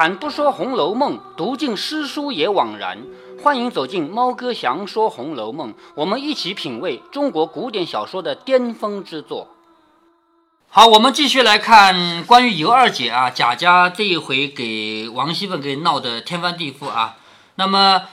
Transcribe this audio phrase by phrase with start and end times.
[0.00, 3.04] 开坛不说《红楼梦》，读尽诗书也枉然。
[3.42, 9.48] 欢迎走进猫哥祥说《红楼梦》，我们一起品味中国古典小说的巅峰之作。
[10.70, 17.18] 好，我们继续来看关于尤二姐啊，贾家这一回给王熙凤给闹得天翻地覆啊。
[17.56, 18.04] 那么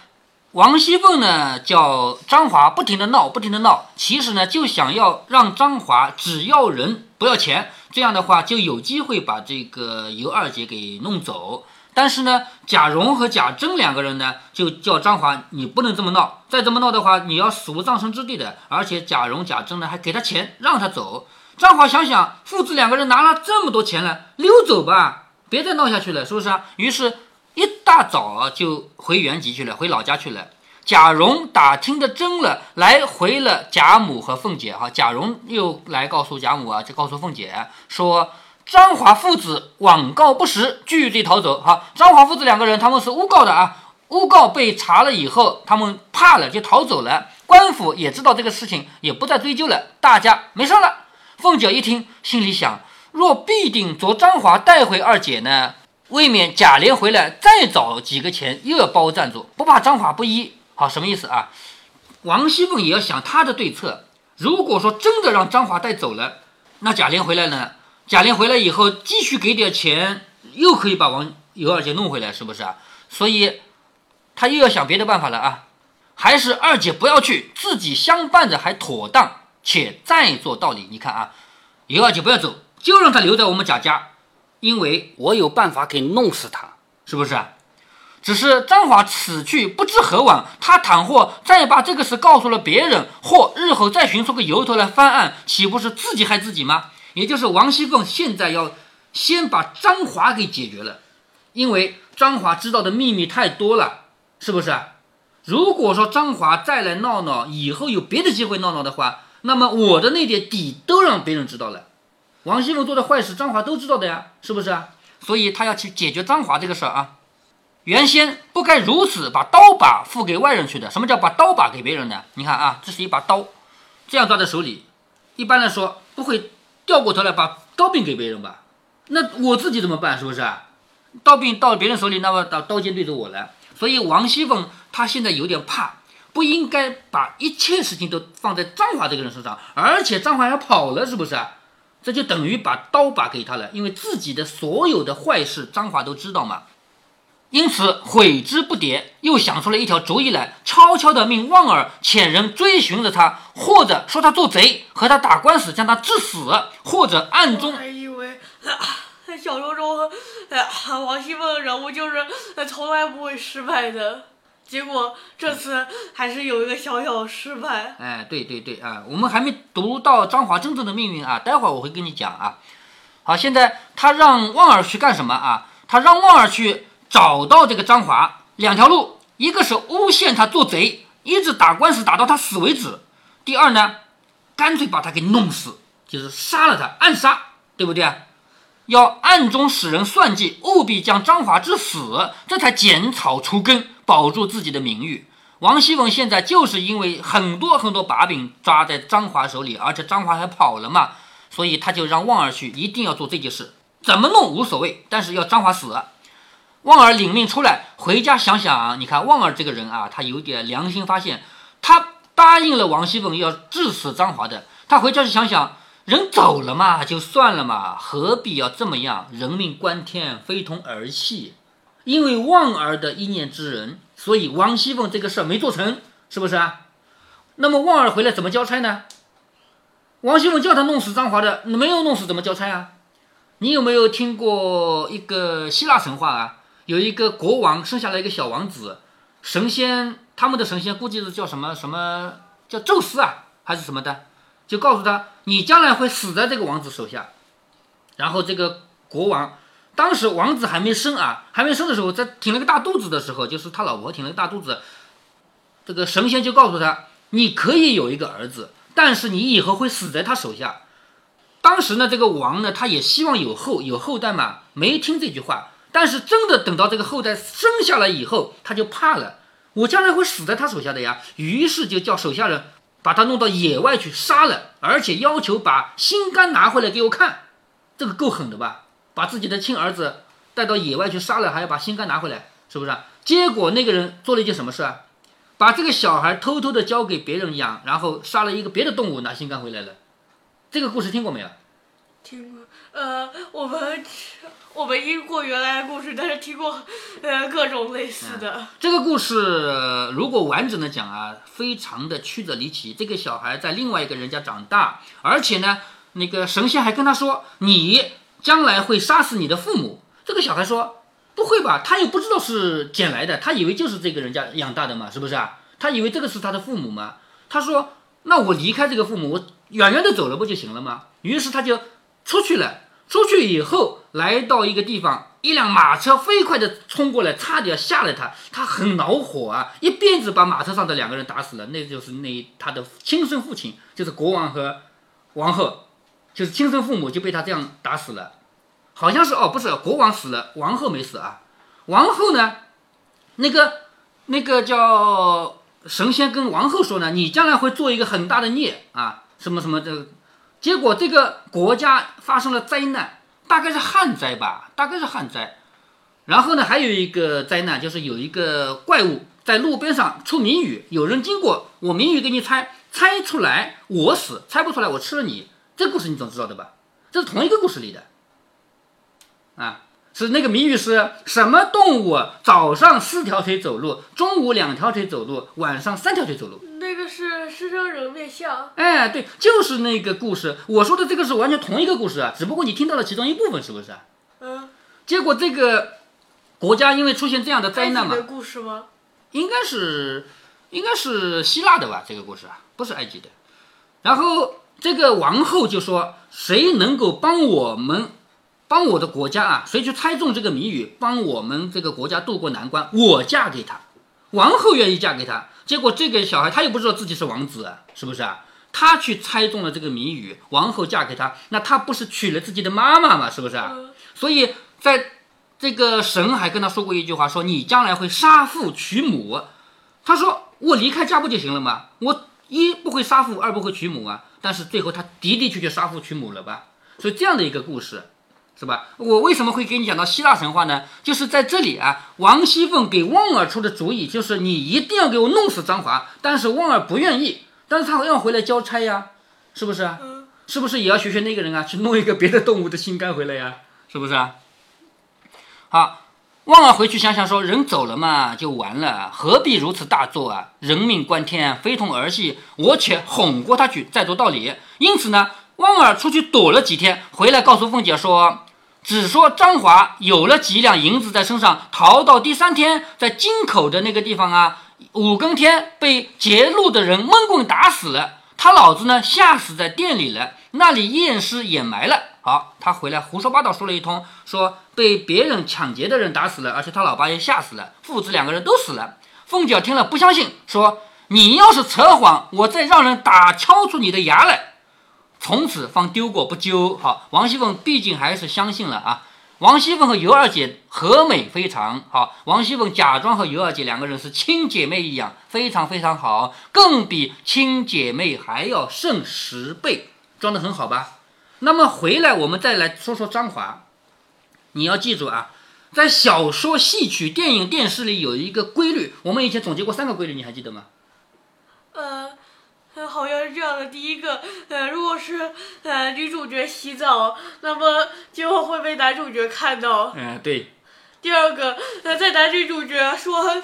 [0.51, 11.63] 王熙凤呢，叫张华不停的闹，不停的闹，其实呢就想要让张华只要人不要钱，这样的话就有机会把这个尤二姐给弄走。
[11.97, 18.55] 但是呢，贾蓉和贾珍两个人呢，就叫张华，你不能这么闹，再这么闹的话，你要死无葬身之地的。
[18.67, 21.27] 而且贾蓉、贾珍呢，还给他钱让他走。
[21.57, 26.65] 张华想想，父子两个人拿了这么多钱了，溜走吧，别再闹下去了，是不是啊？
[26.75, 27.17] 于是，
[27.55, 30.49] 一大早，就回原籍去了，回老家去了。
[30.85, 34.77] 贾蓉打听的真了，来回了贾母和凤姐。
[34.77, 38.29] 哈，贾蓉又来告诉贾母啊，就告诉凤姐说。
[38.67, 41.61] 张华父子网告不实，据地逃走。
[41.61, 43.77] 好，张华父子两个人，他们是诬告的啊。
[44.09, 47.27] 诬告被查了以后，他们怕了就逃走了。
[47.45, 51.05] 官府也知道这个事情，也不再追究了，大家没事了。
[51.37, 52.81] 凤姐一听，心里想：
[53.13, 55.75] 若必定着张华带回二姐呢，
[56.09, 60.53] 未免贾琏回来再找几个钱又要包赞助，不怕张华不依。
[60.75, 61.49] 好，什么意思啊？
[62.23, 64.03] 王熙凤也要想她的对策。
[64.35, 66.39] 如果说真的让张华带走了，
[66.79, 67.71] 那贾琏回来呢？
[68.07, 72.77] 贾玲回来以后，继续给点钱，又可以把王尤二姐弄回来，是不是啊？
[73.09, 73.59] 所以，
[74.33, 75.65] 他又要想别的办法了啊！
[76.15, 80.87] 还是二姐不要去，自己相伴着还妥当，且再做道理。
[80.89, 81.31] 你看啊，
[81.87, 84.11] 尤二姐不要走，就让她留在我们贾家，
[84.61, 87.49] 因为我有办法给弄死她，是不是啊？
[88.21, 96.91] 只是张华此去不知何往，他倘或再把这个事告诉了别人，或日后再寻出个由头来翻案，岂不是自己害自己吗？
[97.17, 98.73] 也就是王熙凤现在要
[99.11, 100.99] 先把张华给解决了，
[101.53, 104.01] 因为张华知道的秘密太多了，
[104.39, 104.71] 是不是？
[105.43, 111.87] 如果说张华再来闹闹，以后有别的机会闹闹的话，那么我的那点底都让别人知道了。
[112.43, 114.77] 王熙凤做的坏事，张华都知道的呀，是不是？
[115.19, 117.15] 所以他要去解决张华这个事儿啊。
[117.85, 120.91] 原先不该如此把刀把付给外人去的。
[120.91, 122.25] 什么叫把刀把给别人呢？
[122.35, 123.47] 你看啊，这是一把刀，
[124.07, 124.83] 这样抓在手里，
[125.35, 126.51] 一般来说不会。
[126.87, 128.63] 掉过头来把刀柄给别人吧，
[129.09, 130.17] 那我自己怎么办？
[130.17, 130.43] 是不是？
[131.23, 133.51] 刀柄到别人手里，那么刀刀尖对着我了。
[133.77, 135.97] 所以王熙凤她现在有点怕，
[136.33, 141.37] 不应该把一切事情都放在张华这个人身上，而且张华要跑了，是不是？
[142.03, 146.63] 这就等于把刀把给他了，因为自己的所有的坏事张华都知道嘛。
[147.49, 156.51] 因此悔之不迭，又想出了一条主意来，悄悄地命旺儿遣人追寻着他，或者说他做贼，和他打官司，将他致死，
[156.83, 157.71] 或者暗中。
[157.71, 158.37] 还以为
[159.41, 159.97] 小说中，
[161.05, 162.25] 王熙凤的人物就是
[162.67, 164.25] 从来不会失败的，
[164.67, 167.95] 结果这次还是有一个小小失败。
[167.97, 172.57] 哎，对对对啊，我们还没读到张华真正的命运啊，待会儿我会跟你讲啊。
[173.23, 175.67] 好，现在他让旺儿去干什么啊？
[175.87, 176.86] 他让旺儿去。
[177.09, 182.99] 找到这个张华，两条路，一个是诬陷他做贼，一直打官司打到他死为止；
[183.45, 183.95] 第二呢，
[184.55, 187.39] 干脆把他给弄死，就是杀了他，暗杀，
[187.75, 188.15] 对不对啊？
[188.87, 195.27] 要暗中使人算计，务必将张华致死，这才剪草除根，保住自己的名誉。
[195.59, 201.11] 王熙凤现在就是因为很多很多把柄抓在张华手里，而且张华还跑了嘛，
[201.49, 205.99] 所以他就让旺儿去，一定要做这件事，怎么弄无所谓，但是要张华死。
[206.87, 211.43] 旺儿领命出来，回家想想，你看旺儿这个人啊，他有点良心发现，
[211.81, 214.63] 他答应了王熙凤要致死张华的。
[214.87, 215.75] 他回家去想想，
[216.05, 219.27] 人走了嘛，就算了嘛，何必要这么样？
[219.33, 221.55] 人命关天，非同儿戏。
[222.05, 225.99] 因为旺儿的一念之仁，所以王熙凤这个事儿没做成，
[226.29, 226.83] 是不是啊？
[227.57, 229.03] 那么旺儿回来怎么交差呢？
[230.21, 232.91] 王熙凤叫他弄死张华的，没有弄死怎么交差啊？
[233.57, 236.53] 你有没有听过一个希腊神话啊？
[236.87, 238.99] 有一个国王生下来一个小王子，
[239.41, 242.33] 神仙他们的神仙估计是叫什么什么
[242.69, 244.25] 叫宙斯啊，还是什么的，
[244.67, 247.29] 就告诉他你将来会死在这个王子手下。
[248.15, 249.57] 然后这个国王
[249.95, 254.81] 当时王子还没生啊，还没生的时候，在挺了个大肚子的时候，就是他老婆挺了个大肚子，
[255.85, 260.83] 这个神仙就告诉他，你可以有一个儿子，但是你以后会死在他手下。
[261.61, 265.71] 当时呢，这个王呢，他也希望有后有后代嘛，没听这句话。
[265.91, 269.39] 但是真的等到这个后代生下来以后，他就怕了，
[269.73, 271.19] 我将来会死在他手下的呀。
[271.37, 272.65] 于是就叫手下人
[273.01, 277.43] 把他弄到野外去杀了，而且要求把心肝拿回来给我看，
[277.97, 278.83] 这个够狠的吧？
[279.13, 280.23] 把自己的亲儿子
[280.53, 282.95] 带到野外去杀了，还要把心肝拿回来，是不是？
[283.23, 285.01] 结果那个人做了一件什么事啊？
[285.57, 289.95] 把这个小孩偷偷的交给别人养，然后杀了一个别的动物拿心肝回来了。
[290.69, 291.47] 这个故事听过没有？
[292.23, 292.61] 听过，
[292.91, 294.03] 呃，我们
[294.77, 296.83] 我没听过原来的故事，但是听过
[297.23, 298.67] 呃各种类似的。
[298.79, 302.93] 这个故事如果完整的讲啊，非常的曲折离奇。
[302.93, 305.79] 这个小孩在另外一个人家长大，而且呢，
[306.11, 308.11] 那个神仙还跟他说：“你
[308.43, 311.01] 将来会杀死你的父母。”这个小孩说
[311.33, 311.81] ：“不会吧？
[311.83, 315.57] 他又不知道是捡来的，他以为就是这个人家养大的嘛，是不是啊？
[315.79, 317.15] 他以为这个是他的父母嘛？”
[317.49, 317.93] 他说
[318.29, 321.79] ：“那我离开这个父母，我远远的走了不就行了吗？”于是他就
[322.23, 322.81] 出去了。
[323.07, 328.33] 出去以后，来到一个地方，一辆马车飞快地冲过来，差点吓了他。
[328.51, 331.67] 他很恼火啊，一鞭子把马车上的两个人打死了。
[331.67, 334.81] 那就是那他的亲生父亲，就是国王和
[335.35, 335.87] 王后，
[336.33, 338.33] 就是亲生父母就被他这样打死了。
[338.93, 341.39] 好像是哦，不是国王死了，王后没死啊。
[341.85, 342.55] 王后呢，
[343.37, 343.73] 那个
[344.25, 350.07] 那个叫神仙跟王后说呢，你将来会做一个很大的孽啊，什么什么的。
[350.59, 355.57] 结果这个国家发生了灾难，大概是旱灾吧，大概是旱灾。
[356.25, 365.49] 然后呢，还有一个灾难，就是有一个怪物在路边上出谜语，有人经过，我谜语给你猜，猜出来我死，猜不出来我吃了你。
[365.77, 366.73] 这故事你总知道的吧？
[367.11, 368.03] 这是同一个故事里的，
[369.55, 369.83] 啊，
[370.13, 376.61] 是那个谜语是什么动物早上四条腿走路，中午两条腿走路，晚上三条腿走路？
[376.79, 377.96] 那个是狮身人
[378.75, 380.57] 哎，对，就是那个故事。
[380.67, 383.93] 我说的这个是完全同一个故事啊，只不过你听到了其中一部分，是不是？
[384.39, 384.69] 嗯，
[385.05, 385.93] 结果这个
[386.59, 388.85] 国家因为出现这样的灾难嘛故事吗？
[389.31, 390.27] 应该是
[390.69, 392.03] 应该是希腊的吧？
[392.07, 393.29] 这个故事啊，不是埃及的。
[394.03, 398.09] 然后这个王后就说：“谁能够帮我们，
[398.67, 399.63] 帮我的国家啊？
[399.65, 403.81] 谁去猜中这个谜语，帮我们这个国家渡过难关，我嫁给他。”
[404.31, 405.47] 王后愿意嫁给他。
[405.67, 408.45] 结果这个小孩他又不知道自己是王子啊，是不是啊？
[408.71, 413.29] 他去猜中了这个谜语，王后嫁给他，那他不是娶了自己的妈妈吗？
[413.29, 413.73] 是不是啊？
[413.75, 415.11] 嗯所以在
[415.59, 419.41] 这个神还跟他说过一句话，说你将来会杀父娶母。
[420.03, 421.87] 他说我离开家不就行了吗？
[421.99, 424.23] 我一不会杀父，二不会娶母啊。
[424.41, 426.67] 但是最后他的的确确杀父娶母了吧？
[426.97, 428.09] 所以这样的一个故事，
[428.59, 428.87] 是吧？
[428.97, 430.83] 我为什么会给你讲到希腊神话呢？
[431.03, 436.07] 就是在这里啊，王熙凤给旺儿出的主意，就是你一定要给我弄死张华。
[436.21, 439.11] 但是旺儿不愿意，但是他要回来交差呀，
[439.53, 439.99] 是不是啊？
[440.01, 443.57] 嗯，是不是也要学学那个人啊，去弄一个别的动物的心肝回来呀？
[443.87, 444.35] 是不是啊？
[445.69, 446.01] 好，
[446.45, 450.49] 旺儿回去想想说，人走了嘛，就完了，何必如此大做啊？
[450.59, 454.53] 人命关天，非同儿戏，我且哄过他去，再做道理。
[454.79, 458.45] 因此呢，旺儿出去躲了几天，回来告诉凤姐说，
[458.87, 464.59] 只说张华有了几两银子在身上，逃到第三天，在京口的那个地方啊，
[464.93, 468.19] 五更天被劫路的人闷棍打死了。
[468.37, 472.01] 他老子呢，吓死在店里了，那里验尸掩埋了。
[472.21, 478.95] 好，他回来胡说八道说了一通，说被别人抢劫的人打死了，而且他老爸也吓死了，父子两个人都死了。
[479.25, 484.53] 凤姐听了不相信，说：“你要是扯谎，我再让人打敲出你的牙来。”
[485.19, 486.77] 从此方丢过不纠。
[486.77, 489.03] 好，王熙凤毕竟还是相信了啊。
[489.39, 500.97] 王熙凤和尤二姐和美非常好，王熙凤假装和尤二姐两个人是亲姐妹一样，非常非常好，更比亲姐妹还要胜十倍，装得很好吧？
[501.39, 503.65] 那么回来我们再来说说张华，
[504.53, 505.29] 你要记住啊，
[505.71, 510.63] 在小说、戏曲、电影、电视里有一个规律，我们以前总结过三个规律，你还记得吗？
[511.73, 512.09] 呃，
[512.77, 513.65] 呃好像是这样的。
[513.65, 515.31] 第一个，呃，如果是
[515.63, 519.93] 呃女主角洗澡，那么就会被男主角看到。
[519.97, 520.51] 嗯、对，
[521.01, 523.41] 第二个，呃，在男女主角说，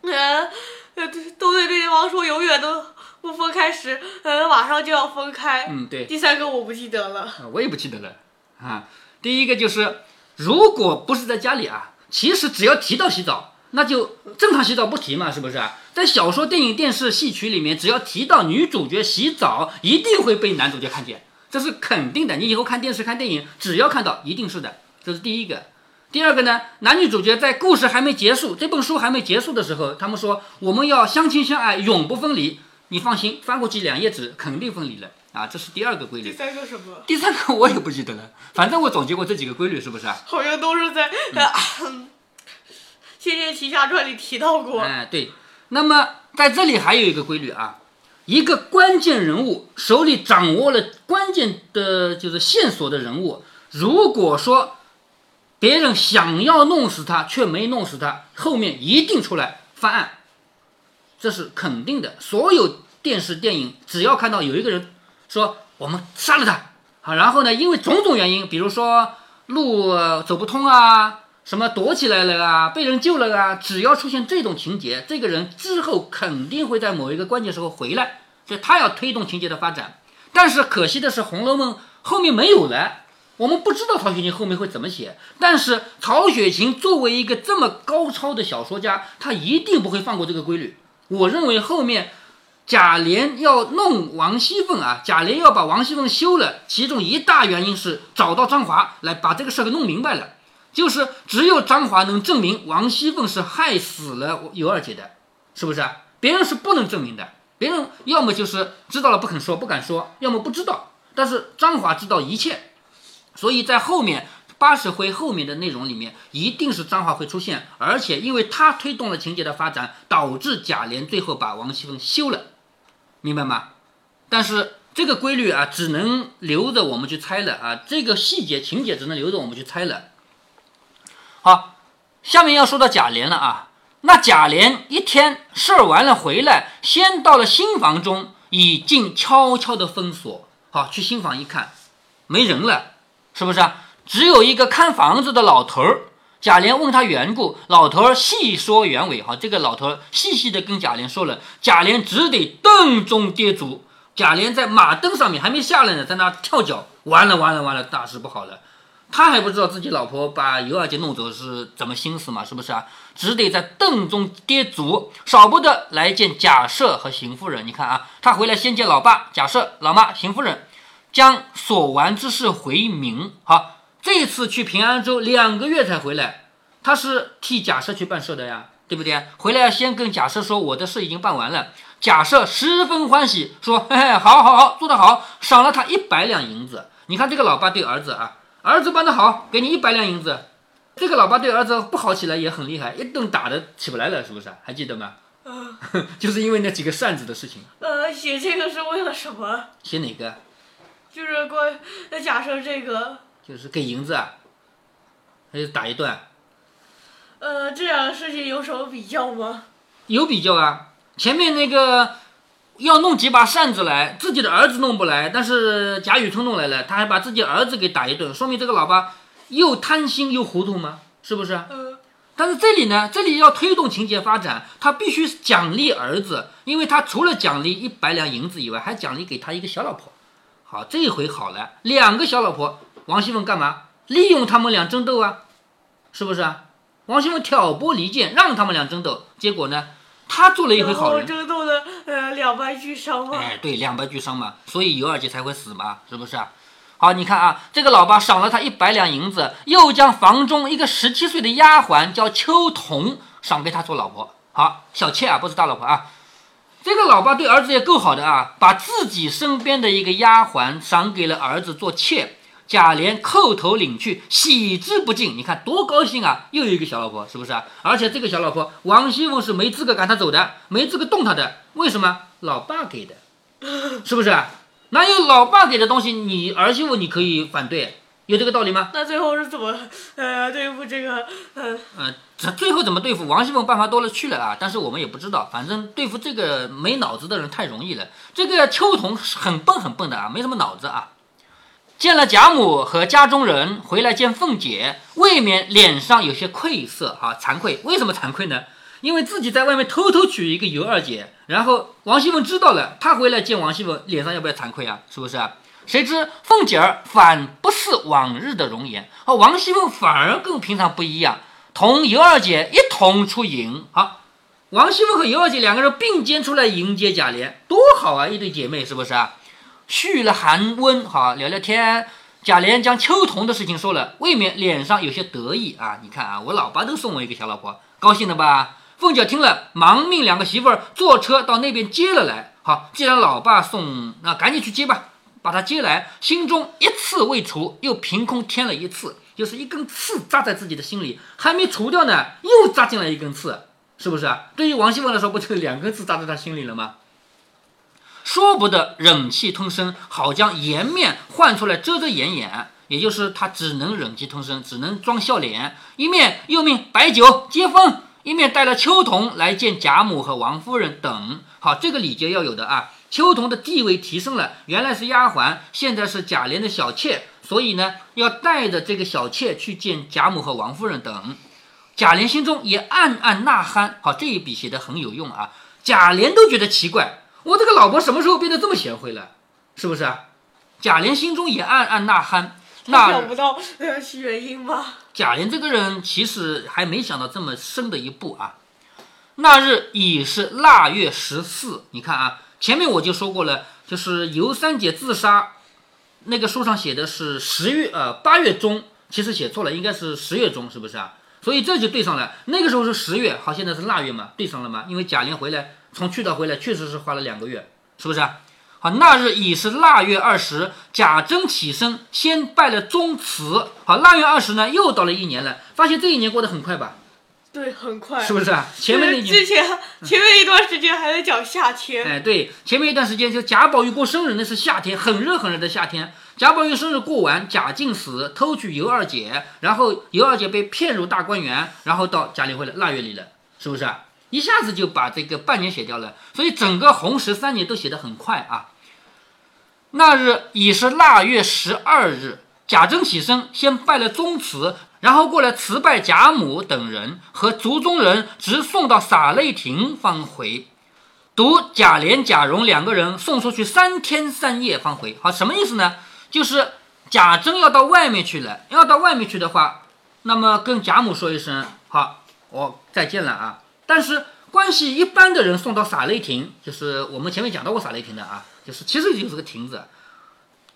[0.00, 0.48] 呃，
[0.94, 1.06] 呃，
[1.38, 2.82] 都对对方说永远都
[3.20, 5.66] 不分开时，呃，马上就要分开。
[5.68, 6.06] 嗯，对。
[6.06, 7.20] 第三个我不记得了。
[7.20, 8.16] 啊，我也不记得了
[8.58, 8.88] 啊。
[9.20, 10.00] 第一个就是，
[10.36, 15.78] 如果不是在家里啊，其实只要提到洗澡，那就正常洗澡不提嘛，是不是啊？
[15.94, 22.36] 在小说、电影、电视、戏曲里面，只要提到女主角洗澡，一定会被男主角看见，这是肯定的。
[22.36, 25.64] 你以后看电视、看电影，只要看到，一定是的，这是第一个。
[26.12, 32.58] 第二个呢，男女主角在故事还没结束，这本书还没结束的时候，他们说我们要相亲相爱，永不分离。
[32.88, 35.46] 你放心，翻过去两页纸，肯定分离了啊！
[35.46, 36.32] 这是第二个规律。
[36.32, 37.04] 第三个什么？
[37.06, 40.20] 第三个我也不记得了，反正我总结过这几个规律，是不是啊？
[40.26, 41.44] 好像都是在呃
[43.20, 44.80] 《仙剑奇侠传》里提到过。
[44.80, 45.30] 哎，对。
[45.68, 47.78] 那么在这里还有一个规律啊，
[48.24, 54.78] 一个关键人物手里掌握了关键的就是线索的人物，如果说
[55.58, 60.18] 别人想要弄死他却没弄死他，后面一定出来翻案，
[61.20, 62.16] 这是肯定的。
[62.18, 64.92] 所有电视电影只要看到有一个人
[65.28, 66.72] 说我们杀了他，
[67.02, 69.12] 好，然后呢，因为种种原因，比如说
[69.46, 79.98] 路走不通啊，什么躲起来了啊，被人救了啊，只要出现这种情节，这个人之后肯定会在某一个关键时候回来，所以他要推动情节的发展。
[80.32, 82.98] 但是可惜的是，《红楼梦》后面没有了。
[83.36, 90.76] 我们不知道曹雪芹后面会怎么写，但是曹雪芹作为一个这么高超的小说家，他一定不会放过这个规律。
[91.08, 92.12] 我认为后面
[92.64, 100.34] 贾琏要弄王熙凤啊，贾琏要把王熙凤休了，其中一大原因是找到张华来把这个事儿给弄明白了，
[100.72, 105.10] 就是只有张华能证明王熙凤是害死了尤二姐的，
[105.54, 105.84] 是不是？
[106.20, 112.72] 别人是不能证明的，别人要么就是知道了不肯说，不敢说，要么不知道，但是张华知道一切。
[113.34, 122.42] 所以在后面八十回后面的内容里面，一定是张华会出现，而且因为他推动了情节的发展，导致贾琏最后把王熙凤休了，
[123.22, 123.70] 明白吗？
[124.28, 130.09] 但是这个规律啊，只能留着我们去猜了啊，这个细节情节只能留着我们去猜了。
[131.42, 131.76] 好，
[132.22, 133.68] 下面要说到贾琏了啊，
[134.02, 140.46] 那贾琏一天事儿完了回来，先到了新房中，已经悄悄的封锁。
[140.70, 141.72] 好，去新房一看，
[142.26, 142.92] 没人了。
[143.32, 143.76] 是不是啊？
[144.04, 146.02] 只有一个看房子的老头儿。
[146.40, 149.22] 贾琏问他缘故，老头儿细说原委。
[149.22, 153.84] 哈，这个老头儿细细的跟贾琏说了，贾琏只得凳中跌足。
[154.14, 156.86] 贾琏在马凳上面还没下来呢，在那跳脚。
[157.04, 158.60] 完了完了完了，大事不好了！
[159.12, 162.44] 他还不知道自己老婆把尤二姐弄走是怎么心思嘛？
[162.44, 162.86] 是不是啊？
[163.14, 167.66] 只得在凳中跌足，少不得来见贾赦和邢夫人。
[167.66, 170.66] 你看啊，他回来先见老爸贾赦，老妈邢夫人。
[171.12, 173.32] 将所完之事回明。
[173.42, 176.44] 好，这次去平安州两个月才回来，
[176.84, 179.26] 他是替贾赦去办事的呀，对不对？
[179.36, 181.68] 回来要先跟贾赦说我的事已经办完了。
[182.00, 186.88] 贾赦十分欢喜，说：“嘿嘿，好好好，做得好，赏了他一百两银子。
[187.06, 190.46] 你看这个老爸对儿子啊，儿子办得好，给你一百两银子。
[190.96, 194.52] 这个老爸对儿子不好起来也很厉害，一顿打的起不来了，是不是？
[194.62, 195.14] 还记得吗？
[195.44, 195.76] 嗯，
[196.18, 197.62] 就是因为那几个扇子的事情。
[197.78, 199.64] 呃，写这个是为了什么？
[199.82, 200.34] 写哪个？
[201.12, 204.34] 就是关，那假设这个，就是给银子啊，
[205.50, 206.14] 还是打一顿？
[207.38, 209.64] 呃，这两个事情有什么比较吗？
[210.08, 212.16] 有比较啊，前面那个
[212.80, 219.14] 要弄几把扇子来，自己的儿子弄不来，但是贾雨村弄来了，他还把自己儿子给打一顿，说明这个老爸
[219.48, 221.00] 又贪心又糊涂吗？
[221.22, 221.60] 是不是？
[221.70, 221.96] 嗯。
[222.36, 230.10] 但是这里呢，这里要推动情节发展，他必须奖励儿子，因为他除了奖励一百两银子以外，还奖励给他一个小老婆。
[230.64, 233.82] 好，这回好了，两个小老婆，王熙凤干嘛？
[234.06, 235.40] 利用他们俩争斗啊，
[236.12, 236.62] 是不是啊？
[237.06, 239.88] 王熙凤挑拨离间，让他们俩争斗，结果呢，
[240.32, 243.36] 他做了一回好人，争斗的呃两败俱伤嘛。
[243.36, 246.52] 哎，对，两败俱伤嘛，所以尤二姐才会死嘛，是不是啊？
[246.98, 256.06] 好，你看啊，这个老爸赏了他一百两银子，又将房中一个十七岁的丫鬟叫秋桐赏给他做老婆，好，小妾啊，不是大老婆啊。
[256.82, 262.36] 这个老爸对儿子也够好的啊，把自己身边的一个丫鬟赏给了儿子做妾，
[262.70, 265.36] 贾琏叩头领去，喜之不尽。
[265.36, 266.46] 你看多高兴啊！
[266.52, 267.64] 又有一个小老婆，是不是啊？
[267.82, 271.56] 而且这个小老婆王熙凤是没资格赶他走的，没资格动他的。
[271.72, 272.20] 为什么？
[272.38, 273.16] 老爸给的，
[274.04, 274.52] 是不是啊？
[274.90, 277.96] 哪有老爸给的东西，你儿媳妇你可以反对？
[278.26, 278.90] 有这个道理吗？
[278.94, 279.76] 那最后是怎么
[280.14, 284.56] 呃对付这个呃呃，这最后怎么对付王熙凤办法多了去了啊！
[284.60, 288.06] 但是我们也不知道，反正对付这个没脑子的人太容易了。
[288.32, 291.08] 这个秋桐很笨很笨的啊，没什么脑子啊。
[292.00, 297.78] 见了贾母和家中人，回来见凤姐，未免脸上有些愧色啊，惭愧。
[297.84, 298.62] 为什么惭愧呢？
[299.02, 305.00] 因为自己在外面偷偷娶一个尤二姐，然后王熙凤知道了，她回来见王熙凤，脸上要不要惭愧啊？
[305.10, 305.56] 是不是啊？
[305.84, 311.40] 谁知凤姐儿反不似往日的容颜，和王熙凤反而跟平常不一样，
[311.74, 313.84] 同尤二姐一同出迎。
[313.92, 314.22] 好，
[314.70, 318.26] 王熙凤和尤二姐两个人并肩出来迎接贾琏，多好啊！
[318.26, 319.34] 一对姐妹是不是啊？
[319.90, 322.06] 续了寒温，好聊聊天。
[322.44, 325.98] 贾琏将秋桐的事情说了，未免脸上有些得意啊。
[326.00, 328.76] 你看啊，我老爸都送我一个小老婆，高兴的吧？
[328.98, 332.54] 凤姐听了，忙命两个媳妇儿坐车到那边接了来。
[332.62, 335.06] 好，既然老爸送，那赶紧去接吧。
[335.42, 343.64] 把他接来，心中一次未除，又凭空添了一次，就是一根刺扎在自己的心里，还没除掉呢，又扎进来一根刺，
[343.98, 344.52] 是不是啊？
[344.54, 346.94] 对于王熙凤来说，不就两根刺扎在他心里了吗？
[348.32, 361.40] 说不得忍气吞声，好将颜面换出来遮遮掩掩，也就是他只能忍气吞声，只能装笑脸，一面又命摆酒接风，一面带了秋桐来见贾母和王夫人等。
[361.58, 362.92] 好，这个礼节要有的啊。
[363.10, 371.36] 秋桐的地位提升了，原来是丫鬟，现在是贾琏的小妾，所以呢，要带着这个小妾去见贾母和王夫人等。
[371.96, 373.98] 贾琏心中也暗暗呐喊。
[374.02, 375.50] 好，这一笔写的很有用啊。
[375.82, 379.30] 贾琏都觉得奇怪，我这个老婆什么时候变得这么贤惠了？
[379.76, 380.24] 是不是啊？
[380.80, 382.56] 贾琏心中也暗暗呐喊。
[382.86, 383.58] 那想不到
[384.14, 384.86] 原因吗？
[385.12, 388.54] 贾琏这个人其实还没想到这么深的一步啊。
[389.36, 392.40] 那日已是腊月十四，你看啊。
[392.58, 395.52] 前面我就说过了，就是尤三姐自杀，
[396.24, 401.14] 那个书上写的是十月呃八月中，其实写错了，应该是十月中，是不是啊？
[401.40, 402.32] 所以这就对上了。
[402.44, 404.84] 那个时候是十月，好，现在是腊月嘛，对上了嘛？
[404.88, 407.68] 因为贾琏回来从去到回来确实是花了两个月，
[407.98, 408.40] 是不是啊？
[408.78, 413.68] 好，那日已是腊月二十，贾珍起身先拜了宗祠。
[413.84, 416.94] 好，腊月二十呢，又到了一年了，发现这一年过得很快吧？
[417.52, 418.66] 对，很快，是不是啊？
[418.78, 419.62] 前面那之前
[420.02, 426.14] 前面一段时间还在讲夏天，哎，对，前面一段时间就贾宝玉过生日，那是夏天，很热很热的夏天。
[426.36, 433.24] 贾宝玉生日过完，贾静死，偷娶尤二姐，然后尤二姐被骗入大观园，然后到贾琏回来腊月里了，
[433.58, 434.04] 是不是啊？
[434.30, 438.70] 一下子就把这个半年写掉了，所以整个红十三年都写得很快啊。
[439.92, 444.76] 那日已是腊月十二日，贾珍起身先拜了宗祠。
[445.00, 450.66] 然后过来辞拜贾母等人和族中人，直送到洒泪亭方回。
[451.34, 455.16] 独贾琏、贾蓉两个人送出去三天三夜方回。
[455.22, 455.96] 好，什么意思呢？
[456.30, 456.72] 就是
[457.08, 459.84] 贾珍要到外面去了，要到外面去的话，
[460.24, 463.59] 那么跟贾母说一声好，我再见了啊。
[463.90, 469.82] 但是关系一般的人送到洒泪亭，就是我们前面讲到过洒泪亭的啊，就是其实就是个亭子。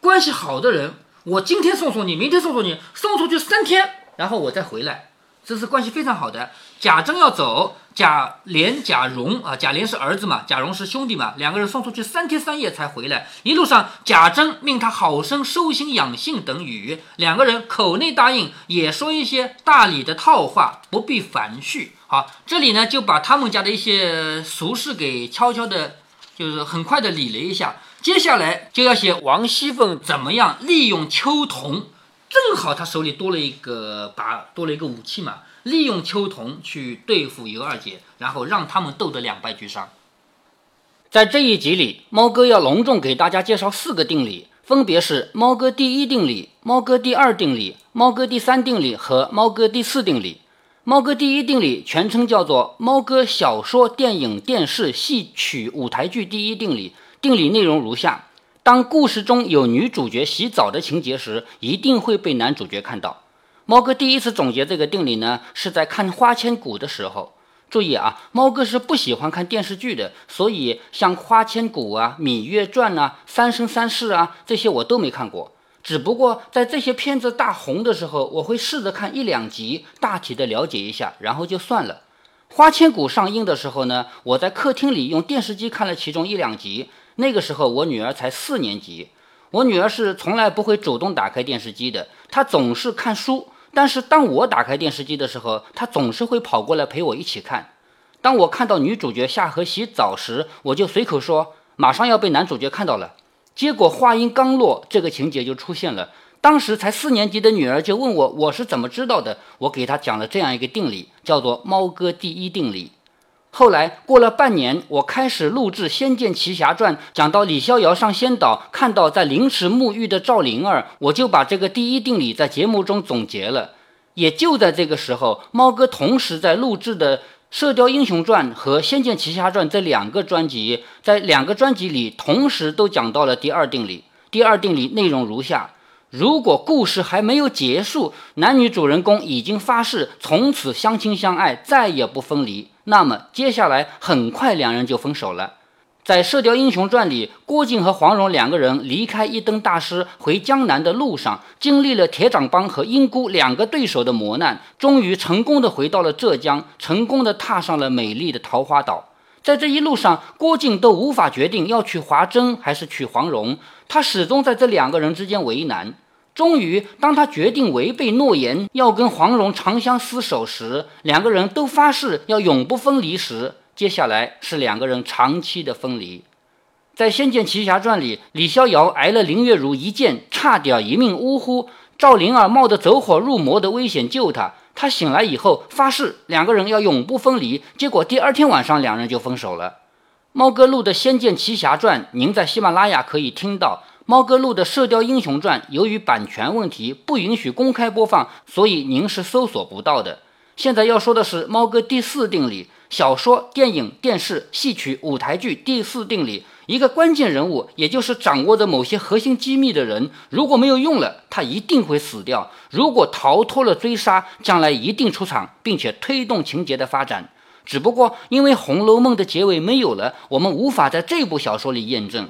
[0.01, 3.89] 关系好的人，我今天送送你，明天送送你，送出去三天。
[4.17, 5.11] 然后我再回来，
[5.45, 6.51] 这是关系非常好的。
[6.81, 13.29] 贾珍要走，贾琏、贾蓉啊，贾琏是儿子嘛，贾蓉是兄弟嘛，两个人送出去三天三夜才回来。
[13.45, 21.93] 一路上，贾珍命他好生收心养性等语，两个人口内答应，也说一些大礼的套话，不必繁叙。
[22.15, 25.97] 好，这里呢就把他们家的一些俗事给悄悄的，
[26.39, 27.75] 就是很快的理了一下。
[28.03, 31.87] 接下来就要写王熙凤怎么样利用秋桐。
[32.29, 39.89] 正好他手里多了一个把多了一个武器嘛，利用秋桐去对付尤二姐，然后让他们斗得两败俱伤。
[41.11, 50.43] 在这一集里，猫哥要隆重给大家介绍四个定理，分别是猫哥第一定理、猫哥第二定理、猫哥第三定理和猫哥第四定理。
[50.87, 56.93] 猫哥第一定理全称叫做猫哥小说、电影、电视、戏曲、舞台剧第一定理。
[57.23, 58.27] 定理内容如下。
[58.63, 63.23] 当故事中有女主角洗澡的情节时，一定会被男主角看到。
[63.65, 67.33] 猫哥第一次总结这个定理呢，是在看《花千骨》的时候。
[67.71, 75.53] 注意啊，猫哥是不喜欢看电视剧的，所以像《花千骨》啊、《芈月传》啊、《三生三世》啊这些我都没看过。
[75.85, 82.01] 只不过在这些片子大红的时候，我会试着看一两集，大体的了解一下，然后就算了。
[82.57, 86.89] 《花千骨》上映的时候呢，我在客厅里用电视机看了其中一两集。
[87.17, 89.11] 那个时候我女儿才四年级，
[89.51, 93.49] 我女儿是从来不会主动打开电视机的，她总是看书。
[93.75, 97.73] 但是当我打开电视机的时候，她总是会跑过来陪我一起看。
[98.23, 103.15] 当我看到女主角下河洗澡时，我就随口说：“马上要被男主角看到了。”
[103.55, 106.11] 结果话音刚落，这个情节就出现了。
[106.41, 112.93] 当时才四年级的女儿就问我：“我是怎么知道的？”我给她讲了这样一个定理，叫做“猫哥第一定理”。
[113.51, 123.71] 后来过了半年，我开始录制《仙剑奇侠传》，讲到李逍遥上仙岛，看到在灵池沐浴的赵灵儿，我就把这个第一定理在节目中总结了。
[124.15, 127.19] 也就在这个时候，猫哥同时在录制的
[127.57, 134.03] 《射雕英雄传》和《仙剑奇侠传》这两个专辑，在两个专辑里同时都讲到了第二定理。
[134.33, 135.71] 第二定理内容如下。
[136.11, 145.55] 如果故事还没有结束，男女主人公已经发誓从此相亲相爱，再也不分离，那么接下来很快两人就分手了。
[146.05, 159.09] 在《射雕英雄传》里，郭靖和黄蓉两个人离开一灯大师回江南的路上，经历了铁掌帮和英姑两个对手的磨难，终于成功的回到了浙江，成功的踏上了美丽的桃花岛。
[159.43, 163.57] 在这一路上，郭靖都无法决定要娶华筝还是娶黄蓉，
[163.89, 165.95] 他始终在这两个人之间为难。
[166.35, 176.23] 终于，当他决定违背诺言，要跟黄蓉长相厮守时，两个人都发誓要永不分离时，接下来是两个人长期的分离。
[176.95, 181.69] 在《仙剑奇侠传》里，李逍遥挨了林月如一剑，差点一命呜呼。
[181.99, 189.79] 赵灵儿冒着走火入魔的危险救他，他醒来以后发誓两个人要永不分离，结果第二天晚上两人就分手了。
[190.33, 193.85] 猫哥录的《仙剑奇侠传》，您在喜马拉雅可以听到。
[194.07, 200.19] 猫哥录的《射雕英雄传》，由于版权问题不允许公开播放，所以您是搜索不到的。
[200.57, 206.45] 现在要说的是猫哥第四定理：小说、电影、电视、戏曲、舞台剧第四定理。
[206.67, 217.31] 一个关键人物，也就是掌握着某些核心机密的人，如果没有用了，他一定会死掉；如果逃脱了追杀，将来一定出场，并且推动情节的发展。
[217.65, 222.29] 只不过因为《红楼梦》的结尾没有了，我们无法在这部小说里验证。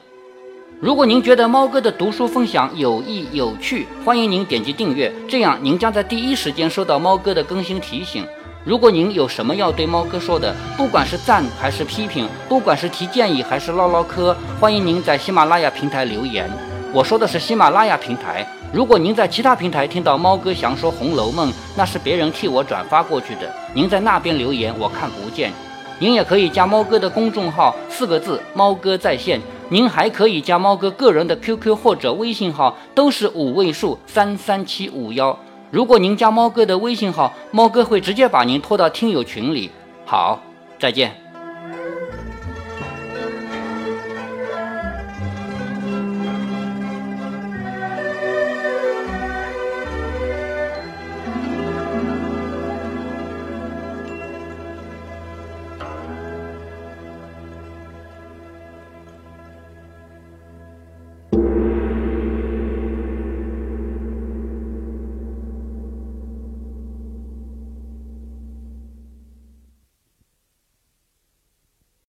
[0.80, 8.26] 如果您觉得猫哥的读书分享有益有趣，欢迎您点击订阅，这样您将在第一时间收到猫哥的更新提醒。
[8.64, 16.50] 如果您有什么要对猫哥说的，不管是赞还是批评，不管是提建议还是唠唠嗑，欢迎您在喜马拉雅平台留言。
[16.90, 25.52] 我说的是喜马拉雅平台，如果您在其他平台听到猫哥想说《红楼梦》，那是别人替我转发过去的，您在那边留言我看不见。
[25.98, 29.38] 您也可以加猫哥的公众号，四个字“猫哥在线”。
[29.68, 35.38] 您还可以加猫哥个人的 QQ 或者微信号，都是五位数三三七五幺。
[35.74, 39.72] 如果您加猫哥的微信号，猫哥会直接把您拖到听友群里。
[40.06, 40.40] 好，
[40.78, 41.23] 再见。